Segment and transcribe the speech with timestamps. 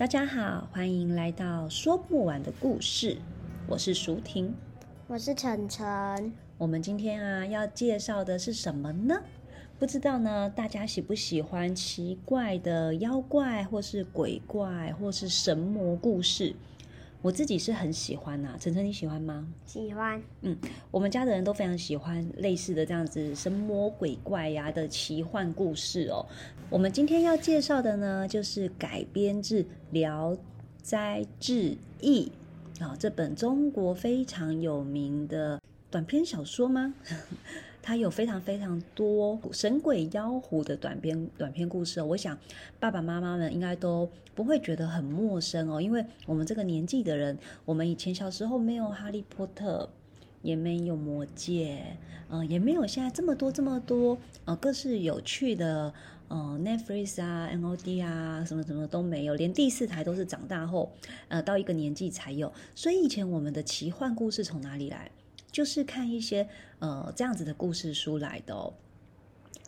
[0.00, 3.18] 大家好，欢迎来到说不完的故事。
[3.68, 4.54] 我是淑婷，
[5.06, 6.32] 我是晨晨。
[6.56, 9.22] 我们今天啊要介绍的是什么呢？
[9.78, 16.56] 不知道呢，大家喜不喜欢奇怪的妖怪，或是鬼怪，或是神魔故事？
[17.22, 19.46] 我自己是很喜欢呐、啊，晨晨你喜欢吗？
[19.66, 20.22] 喜欢。
[20.40, 20.56] 嗯，
[20.90, 26.24] 我们家的人都非常喜欢类似的这样子神魔鬼怪呀、啊、的奇幻故事哦。
[26.70, 30.34] 我们今天要介绍的呢，就是改编自《聊
[30.82, 32.32] 斋志异》
[32.82, 36.94] 啊，这本中国非常有名的短篇小说吗？
[37.82, 42.38] 它有非常非常多神鬼妖狐的短篇短篇故事哦，我想
[42.78, 49.88] 爸爸妈妈们应该都不会觉得很陌生哦，因为我们这个年纪的人，我们以前小时候没有哈利波特，
[50.42, 51.96] 也没有魔戒，
[52.28, 55.92] 嗯、呃，也没有现在这么多这么多呃各式有趣的
[56.28, 60.92] 呃 Netflix 啊、NOD 啊什么什么都没有，连第四台都是长大后
[61.28, 65.10] 呃到一个年纪才有，所以以前我们的奇幻故事从哪里来？
[65.50, 66.48] 就是看一些
[66.78, 68.72] 呃这样子的故事书来的哦。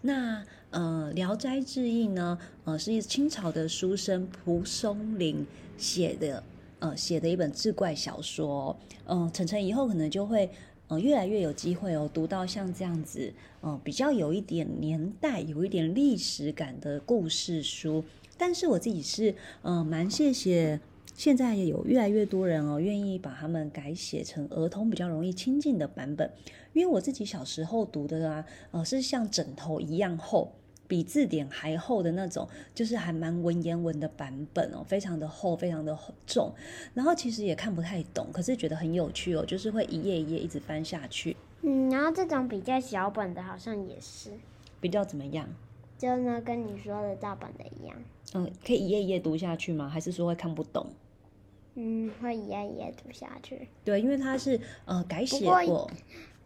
[0.02, 6.42] 那呃《聊斋志异》呢，呃是清朝的书生蒲松龄写的，
[6.80, 8.77] 呃写的一本志怪小说。
[9.06, 10.50] 嗯、呃，晨晨以后可能就会
[10.88, 18.05] 呃越来越有机会哦，读到像这样子，呃比较有一点年代、有一点历史感的故事书。
[18.36, 20.80] 但是我自己是呃蛮谢谢。
[21.23, 26.28] 现在也有越来越多人哦，愿意把他们改写成儿童比较容易亲近的版本。
[26.72, 30.50] 因为我自己小时候读的啊，呃，是像枕头一样厚，
[30.88, 35.97] 比字典还厚的那种，就是还蛮文言文的版本哦，非常的厚，非常的
[36.27, 36.53] 重。
[36.93, 41.37] 然后其实也看不太懂，可是觉得很有趣哦，就是会一页一页一直翻下去。
[41.61, 44.31] 嗯，然后这种比较小本的，好像也是
[44.81, 45.49] 比较怎么样？
[45.97, 47.97] 就呢，跟你说的大本的一样。
[48.34, 49.88] 嗯，可以一页一页读下去吗？
[49.88, 50.84] 还是说会看不懂？
[51.75, 53.69] 嗯，会一页一页读下去。
[53.84, 55.91] 对，因为它是呃改写过，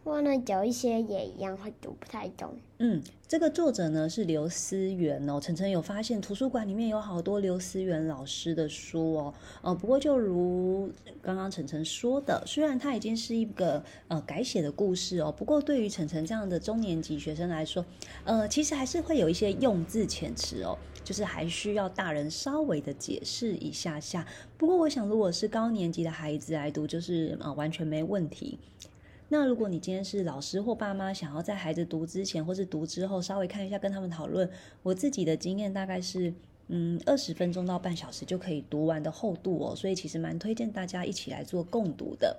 [0.07, 2.55] 不过呢有一些也一样会读不太懂。
[2.79, 5.41] 嗯，这个作者呢是刘思源哦。
[5.41, 9.35] 晨晨有发现图书馆里面有好多刘思源老师的书哦。
[9.63, 10.89] 呃，不过就如
[11.21, 17.85] 刚刚晨晨说的，虽然它已经是一个呃改写的故事哦，不过对于晨晨这样的中年级学生来说，
[18.23, 20.79] 呃，其实还是会有一些用字遣词哦。
[21.03, 24.25] 就是还需要大人稍微的解释一下下。
[24.57, 28.57] 不过我想，如果是高年级的孩子来读，就是呃完全没问题。
[29.29, 34.49] 那如果你今天是老师或爸妈，想要在孩子读之前或是读之后稍微看一下，跟他们讨论，
[34.83, 36.33] 我自己的经验大概是
[36.69, 42.37] 嗯二十分钟到半小时就可以读完的厚度哦，所以其实蛮推荐大家一起来做共读的。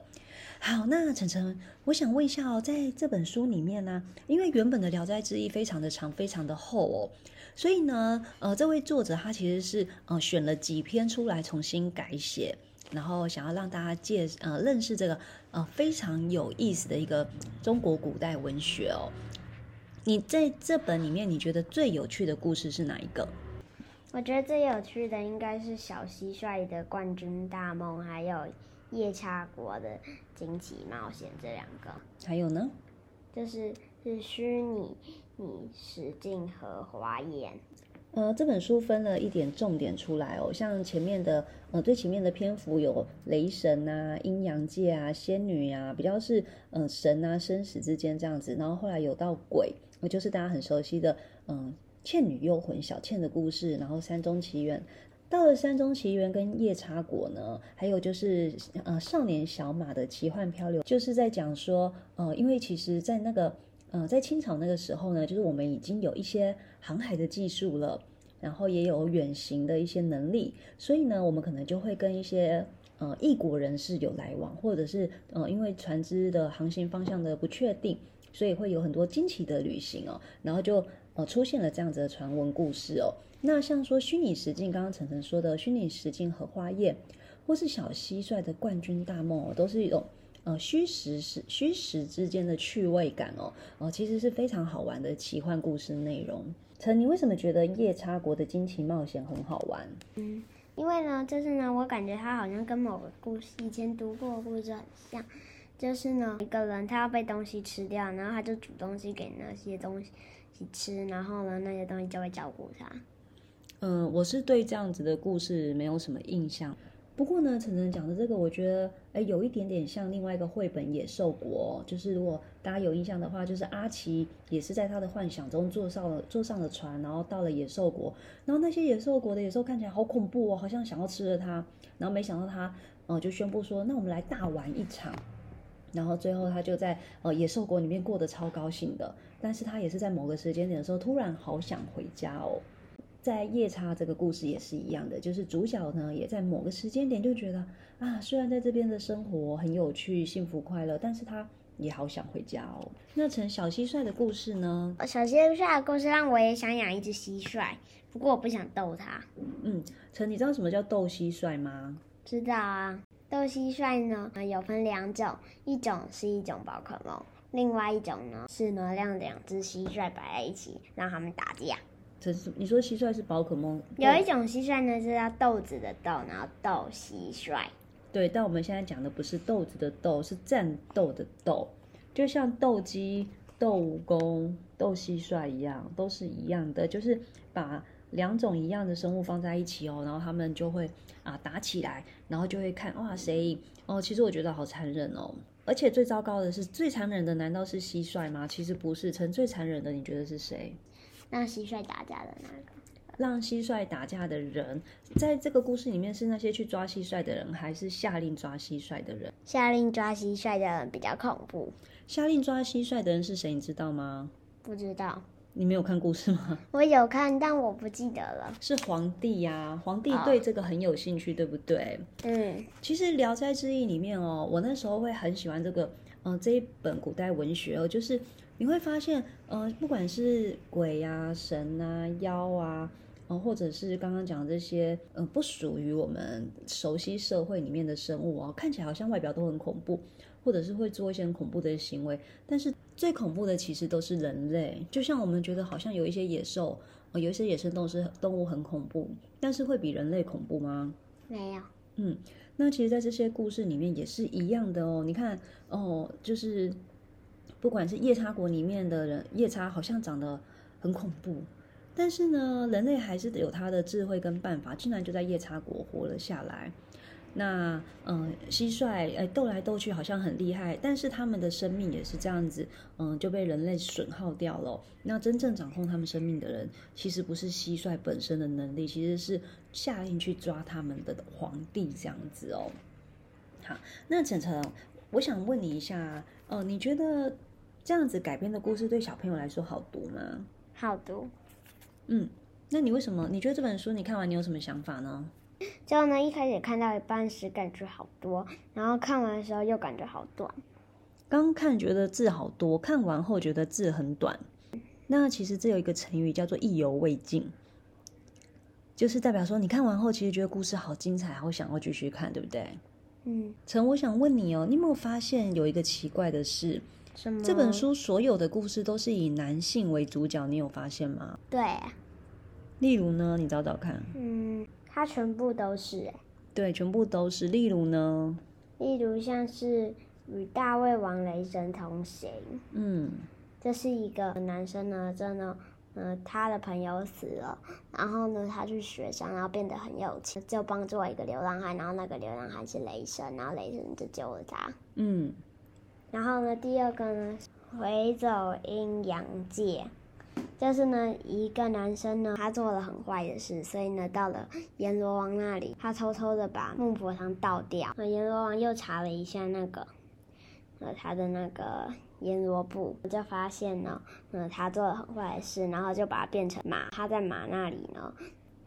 [0.60, 7.10] 好，那晨晨，我想问一下哦，在这本书里面呢，因为原本的《聊斋志异》非常的长，非常的厚哦。
[7.56, 12.58] 所以呢，呃，这位作者他其实是呃选了几篇出来重新改写，
[12.92, 15.20] 然后想要让大家介呃认识这个
[15.52, 17.30] 呃非常有意思的一个
[17.62, 19.12] 中国古代文学哦。
[20.04, 23.28] 你在这本里面，你觉得最有趣的故事是哪一个？
[24.14, 28.48] 我觉得最有趣的应该是小蟋蟀的冠军大梦，还有
[28.92, 30.00] 夜叉国的
[30.34, 31.92] 惊奇冒险这两个。
[32.26, 32.70] 还有呢？
[33.36, 34.96] 就是是虚拟。
[35.40, 37.52] 你使劲和花魇。
[38.18, 51.16] 呃，这本书分了一点重点出来哦，像前面的呃最前面的篇幅有雷神啊、阴阳界啊、仙女啊，比较是呃神啊生死之间这样子，然后后来有到鬼，呃就是大家很熟悉的
[51.48, 51.72] 嗯、
[52.04, 54.82] 倩女幽魂小倩的故事，然后山中奇缘，
[55.30, 58.52] 到了山中奇缘跟夜叉国呢，还有就是
[58.84, 63.56] 呃少年小马的奇幻漂流，就是在讲说呃因为其实在那个。
[63.98, 68.00] 呃，在清朝那个时候呢，就是我们已经有一些航海的技术了，
[68.40, 72.64] 然后也有远行的一些能力，所以呢，我们可能就会跟一些
[73.00, 77.98] 呃异国人士有来往，或者是呃因为船只的航行方向的不确定，
[78.32, 80.86] 所以会有很多惊奇的旅行哦，然后就
[81.16, 83.12] 呃出现了这样子的传闻故事哦。
[83.42, 86.94] 那像说虚拟实境，刚刚晨晨说的虚拟实境荷花魇，
[87.48, 90.04] 或是小蟋蟀的冠军大梦哦，都是一种。
[90.48, 96.42] 呃，虚实是虚实之间的趣味感哦，哦，其实是非常好玩的奇幻故事内容。
[96.80, 99.86] 陈，你为什么觉得夜叉国的惊奇冒险很好玩？
[100.16, 100.42] 嗯，
[100.78, 105.22] 因为呢，就是呢，我感觉它好像跟某个故事以前读过的故事很像，
[105.78, 110.12] 就是呢，一个人他要被东西吃掉，然后他就煮东西给那些东西
[110.72, 112.90] 吃，然后呢，那些东西就会照顾他。
[113.82, 116.74] 嗯，我是对这样子的故事没有什么印象。
[117.18, 128.14] 不过呢，晨晨讲的这个，我觉得哎，有一点点像另外一个绘本《野兽国》，就是如果大家有印象的话，就是阿奇也是在他的幻想中坐上了坐上了船，然后到了野兽国，
[128.46, 131.66] 然后那些野兽国的野兽看起来好恐怖哦，好像想要吃了他，
[131.98, 132.72] 然后没想到他，
[133.08, 135.12] 呃，就宣布说，那我们来大玩一场，
[135.94, 142.62] 然后最后他就在呃野兽国里面过得超高兴的，但是他也是在某个时间点的时候，突然好想回家哦。
[143.22, 147.66] 在夜叉这个故事也是一样的，就是主角呢也在某个时间点就觉得
[148.00, 151.48] 啊，虽然在这边的生活很有趣、幸福快乐，但是他
[151.78, 152.90] 也好想回家哦。
[153.16, 154.96] 那成小蟋蟀的故事呢？
[155.06, 157.76] 小蟋蟀的故事让我也想养一只蟋蟀，
[158.12, 159.22] 不过我不想逗它。
[159.64, 161.98] 嗯，成，你知道什么叫逗蟋蟀吗？
[162.24, 163.00] 知道啊，
[163.30, 165.36] 逗蟋蟀呢有分两种，
[165.66, 171.78] 一种是一种宝可梦，另外一种呢是呢让两只蟋蟀摆在一起，让它们打架。
[172.20, 173.82] 这是你说蟋蟀是宝可梦？
[173.98, 177.66] 有一种蟋蟀呢是叫豆子的豆，然后斗蟋蟀。
[178.12, 181.68] 对，但我们现在讲的不是豆子的豆，是战斗的斗，
[182.14, 183.28] 就像斗鸡、
[183.60, 187.22] 斗蜈蚣、斗蟋蟀一样，都是一样的，就是
[187.54, 190.90] 把两种一样的生物放在一起哦，然后他们就会
[191.22, 194.02] 啊打起来，然后就会看哇谁赢哦。
[194.02, 195.36] 其实我觉得好残忍哦，
[195.66, 198.48] 而且最糟糕的是，最残忍的难道是蟋蟀吗？
[198.48, 200.74] 其实不是，成最残忍的你觉得是谁？
[201.30, 202.72] 让蟋蟀打架的那个，
[203.18, 204.82] 让蟋蟀打架的人，
[205.16, 209.34] 在这个故事里面是那些去抓蟋蟀的人，还是下令抓蟋蟀的人？
[209.44, 211.74] 下令抓蟋蟀的人比较恐怖。
[212.08, 213.54] 下令抓蟋蟀的人是谁？
[213.54, 214.30] 你知道吗？
[214.62, 215.22] 不知道。
[215.54, 216.60] 你没有看故事吗？
[216.70, 218.54] 我有看，但我不记得了。
[218.62, 222.00] 是皇帝呀、啊，皇帝对这个很有兴趣，哦、对不对？
[222.24, 222.64] 嗯。
[222.80, 225.84] 其实《聊斋志异》里面哦，我那时候会很喜欢这个，
[226.24, 228.22] 嗯、呃，这一本古代文学哦，就是。
[228.60, 232.92] 你会发现，呃，不管是鬼啊、神啊、妖啊，
[233.28, 240.00] 呃，或者是刚刚讲的这些，呃，不属于我们熟悉社会里面的生物啊，看起来好像外表都很恐怖，
[240.44, 244.84] 或者是会做一些很恐怖的行为，但是最恐怖的其实都是人类。
[244.90, 246.80] 就像我们觉得好像有一些野兽，
[247.12, 249.08] 呃，有一些野生动物是动物很恐怖，
[249.40, 250.92] 但是会比人类恐怖吗？
[251.28, 251.62] 没有。
[251.98, 252.18] 嗯，
[252.56, 255.04] 那其实，在这些故事里面也是一样的哦。
[255.06, 255.40] 你看，
[255.70, 256.74] 哦，就是。
[257.60, 260.40] 不管是夜叉国里面的人，夜叉好像长得
[260.80, 261.44] 很恐怖，
[261.96, 266.72] 但是呢，人类还是有他的智慧跟办法，竟然就在夜叉国活了下来。
[267.34, 272.68] 那嗯，蟋蟀哎斗来斗去好像很厉害，但是他们的生命也是这样子，
[272.98, 274.80] 嗯，就被人类损耗掉了。
[275.04, 279.40] 那真正掌控他们生命的人，其实不是蟋蟀本身的能力，其实是
[279.72, 282.72] 下令去抓他们的皇帝这样子哦。
[283.64, 283.76] 好，
[284.08, 284.64] 那晨晨，
[285.12, 287.36] 我想问你一下，哦，你觉得？
[287.88, 290.20] 这样子改编的故事对小朋友来说好读吗？
[290.74, 291.30] 好读。
[292.08, 292.28] 嗯，
[292.70, 293.30] 那你为什么？
[293.32, 295.24] 你觉得这本书你看完你有什么想法呢？
[295.86, 300.54] 就呢，一开始看到一半时感觉好多，然后看完的时候又感觉好短。
[301.30, 304.38] 刚看觉得字好多，看完后觉得字很短。
[305.08, 307.50] 那其实这有一个成语叫做意犹未尽，
[308.98, 312.68] 就是代表说你看完后其实觉得故事好精彩，好想要继续看，对不对？
[313.24, 313.56] 嗯。
[313.66, 316.82] 陈，我想问你哦，你有没有发现有一个奇怪的事？
[317.18, 317.42] 什么？
[317.42, 321.40] 这本书所有的故事都是以男性为主角，你有发现吗？
[321.50, 321.60] 对。
[322.78, 323.36] 例如呢？
[323.40, 324.04] 你找找看。
[324.14, 326.14] 嗯，它全部都是哎。
[326.54, 327.48] 对，全部都是。
[327.48, 328.38] 例如呢？
[328.78, 329.96] 例如像是
[330.28, 332.30] 与大胃王雷神同行。
[332.74, 333.12] 嗯。
[333.60, 335.58] 这是一个男生呢，真的，
[335.96, 337.58] 呃，他的朋友死了，
[337.98, 344.72] 然后呢，他去雪山，然后变得很有钱，就帮助了一个流浪汉，然后那个流浪汉是雷神，然后雷神就救了他。
[344.94, 345.34] 嗯。
[346.12, 347.38] 然后呢，第二个呢，
[347.78, 348.28] 回走
[348.64, 349.86] 阴阳界，
[350.58, 354.48] 就是呢，一个男生呢，他做了很坏的事，所以呢，到了
[354.78, 357.94] 阎罗王那里，他偷偷的把孟婆汤倒掉。
[357.98, 359.86] 那阎罗王又查了一下那个，
[360.80, 366.90] 呃，他的那个阎罗簿，就发现呢，呃，他做了很坏的事，然后就把他变成马。
[366.92, 368.14] 他在马那里呢，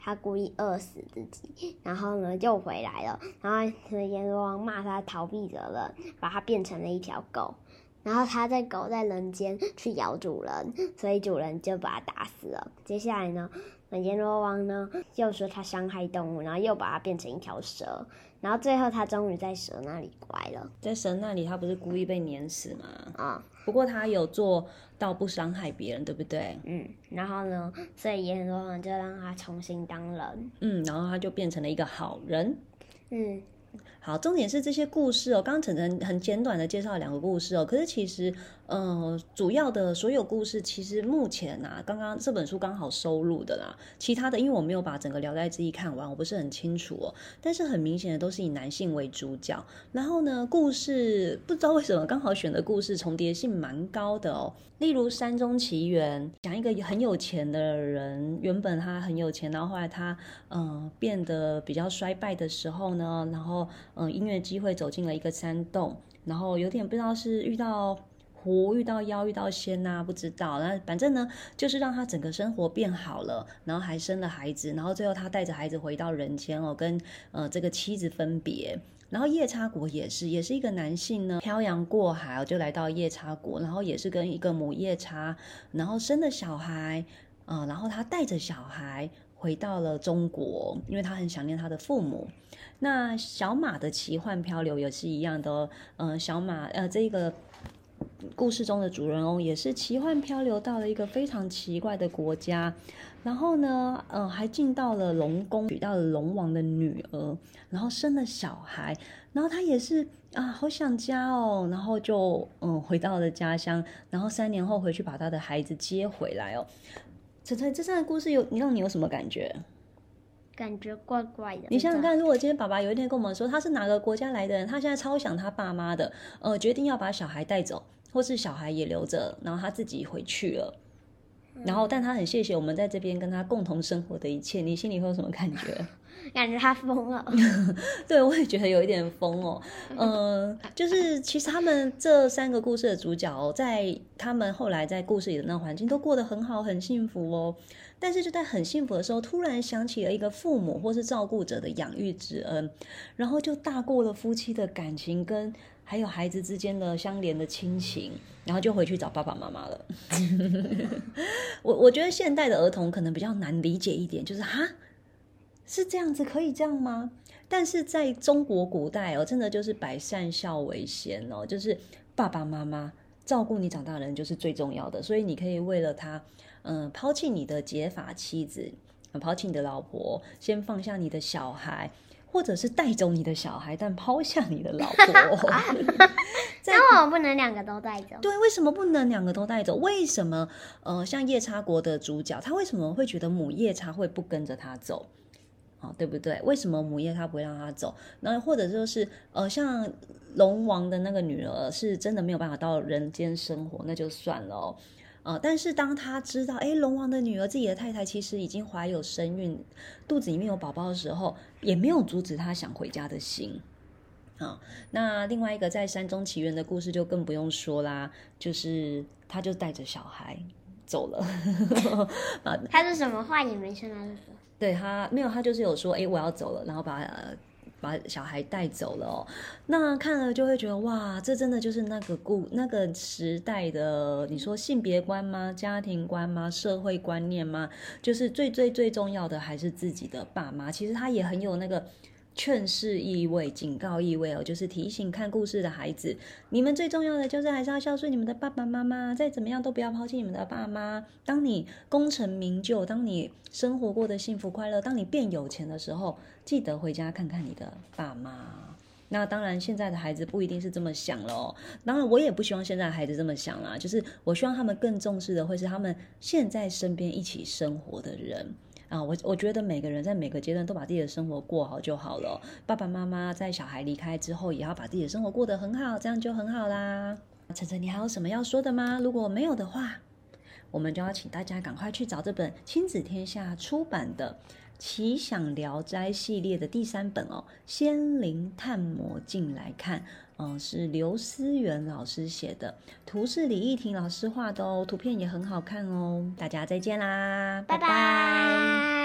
[0.02, 7.54] 他故意饿死自己，然后呢又回来了，然后阎罗王骂他逃避责任，把他变成了一条狗，
[8.02, 12.72] 然后他在狗在人间去咬主人，所以主人就把他打死了。
[12.84, 13.50] 接下来呢，
[13.90, 18.06] 那阎罗王呢，又说他伤害动物，然后又把它变成一条蛇，
[18.40, 20.70] 然后最后他终于在蛇那里乖了。
[20.80, 22.84] 在蛇那里，他不是故意被碾死吗？
[23.16, 24.66] 啊、嗯，不过他有做
[24.96, 26.58] 到不伤害别人，对不对？
[26.64, 30.50] 嗯，然后呢，所以阎罗王就让他重新当人。
[30.60, 32.56] 嗯，然后他就变成了一个好人。
[33.10, 33.42] 嗯。
[34.02, 35.42] 好，重点是这些故事哦。
[35.42, 38.32] 刚刚晨晨很简短的介绍两个故事哦，可是其实，
[38.66, 43.76] 呃，主要的所有故事其实目前啊，刚刚这本书刚好收录的啦。
[43.98, 47.14] 其他的，因为我没有把整个《聊斋志异》看完，我不是很清楚哦。
[47.42, 54.54] 但是很明显的都是以男性为主角，然后呢，故事不知道为什么刚好选的故事重叠性蛮高的哦。
[54.78, 60.16] 例如《山中奇缘》，讲一个很有钱的人，原本他很有钱，然后后来他
[60.48, 63.68] 呃变得比较衰败的时候呢，然后。
[64.00, 67.94] 嗯，音乐机会走进了一个山洞，然后有点不知道是遇到
[68.32, 70.58] 狐、遇到妖、遇到仙呐、不知道。
[70.58, 76.98] 那反正呢，就是让他整个生活变好了，然后还生了孩子，然后最后他带着孩子回到人间哦，跟
[77.32, 78.80] 呃这个妻子分别。
[79.10, 85.36] 然后夜叉国也是，也是一个男性呢，漂洋过海就来到夜叉国，然后也是跟一个母夜叉，
[85.72, 87.04] 然后生了小孩，
[87.44, 92.28] 呃，然后他带着小孩回到了中国，因为他很想念他的父母。
[92.80, 97.32] 那小马的奇幻漂流也是一样的，嗯、小马呃，这个
[98.36, 102.74] 故事中的主人翁也是奇幻漂流到了一个非常奇怪的国家，
[103.22, 107.38] 然后呢，呃，还进到了龙宫，娶到了龙王的女儿，
[107.70, 108.94] 然后生了小孩，
[109.32, 116.66] 然后他也是啊，好想家哦，然后就嗯回到了家乡，然后三年后回去把他的孩子接回来哦。
[117.50, 119.52] 晨晨，这三个故事有你让你有什么感觉？
[120.54, 121.64] 感觉怪怪的。
[121.68, 130.78] 你想想看，如果今天爸爸有一天跟我们说他是哪个国家来的人，他现在超想他爸妈的，呃，决定要把小孩带走，或是小孩也留着，然后他自己回去了，
[131.56, 135.86] 嗯、然后但他很谢谢我们在这边跟他共同生活的一切，你心里会有什么感觉？
[136.32, 137.24] 感觉他疯了。
[138.06, 139.60] 对，我也觉得有一点疯哦。
[139.96, 147.54] 嗯、就是其实他们这三个故事的主角，在他们后来在故事里的那个环境都过得很好，很幸福哦。
[147.98, 152.70] 但是就在很幸福的时候，突然想起了一个父母或是照顾者的养育之恩，
[153.16, 155.52] 然后就大过了夫妻的感情跟
[155.84, 158.12] 还有孩子之间的相连的亲情，
[158.46, 159.84] 然后就回去找爸爸妈妈了。
[161.62, 164.66] 我我觉得现代的儿童可能比较难理解一点，就是哈，
[165.70, 167.12] 是这样子可以这样吗？
[167.48, 171.78] 但是在中国古代哦，真的就是百善孝为先哦，就是
[172.16, 172.92] 爸爸妈妈
[173.24, 176.20] 照顾你长大的人就是最重要的，所以你可以为了他。
[176.62, 178.70] 嗯，抛弃你的结发妻子，
[179.20, 181.90] 抛弃你的老婆，先放下你的小孩，
[182.26, 185.50] 或者是带走你的小孩，但抛下你的老婆。
[186.66, 188.16] 那我不能两个都带走？
[188.20, 189.76] 对，为什么不能两个都带走？
[189.76, 190.48] 为什么？
[190.82, 195.06] 呃，像夜叉国的主角，他为什么会觉得母夜叉会不跟着他走？
[195.80, 196.40] 啊，对不对？
[196.44, 197.94] 为什么母夜叉不会让他走？
[198.20, 199.90] 那或者就是，呃，像
[200.34, 204.76] 龙王的那个女儿，是真的没有办法到人间生活，那就算了哦。
[205.22, 209.62] 呃，但是当他知道，哎，龙王的女儿自己的太太其实已经怀有身孕，
[210.08, 213.60] 肚子里面有宝宝的时候，也没有阻止他想回家的心。
[214.38, 214.58] 啊，
[214.92, 220.38] 那另外一个在山中奇缘的故事就更不用说啦，就是他就带着小孩
[220.86, 221.22] 走了。
[222.70, 227.04] 他是什么话也没说，他就说，对他没有，他就是有说，哎，我要走了，然后把。
[227.82, 229.26] 把小孩带走了哦，
[229.64, 235.50] 那看了就会觉得哇，这真的就是那个故那个时代的，你说性别观吗？
[235.56, 236.50] 家庭观吗？
[236.50, 237.70] 社会观念吗？
[238.02, 240.70] 就是最最最重要的还是自己的爸妈。
[240.70, 241.82] 其实他也很有那个。
[242.42, 246.16] 劝世意味、警告意味哦，就是提醒看故事的孩子，
[246.48, 251.04] 你们最重要的就是还是要孝顺你们的爸爸妈妈，再怎么样都不要抛弃你们的爸妈。
[251.26, 258.74] 当你功成名就，当你生活过得幸福快乐，当你变有钱的时候，记得回家看看你的爸妈。
[259.10, 261.54] 那当然，现在的孩子不一定是这么想了哦。
[261.84, 268.54] 当然，我也不希望现在的孩子这么想啦，就是我希望他们更重视的会是他们现在身边一起生活的人。
[268.90, 272.40] 啊，我我觉得每个人在每个阶段都把自己的生活过好就好了。
[272.66, 277.16] 爸爸妈妈在小孩离开之后，也要把自己的生活过得很好，这样就很好啦。
[277.54, 278.98] 晨晨，你还有什么要说的吗？
[279.00, 279.98] 如果没有的话，
[280.72, 284.36] 我们就要请大家赶快去找这本亲子天下出版的
[284.80, 290.02] 《奇想聊斋》系列的第三本哦，《仙灵探魔镜》来看。
[290.42, 296.32] 嗯，是刘思源老师写的，图是李义婷老师画的哦，图片也很好看哦。
[296.34, 297.86] 大家再见啦，拜拜。
[297.86, 298.99] 拜拜。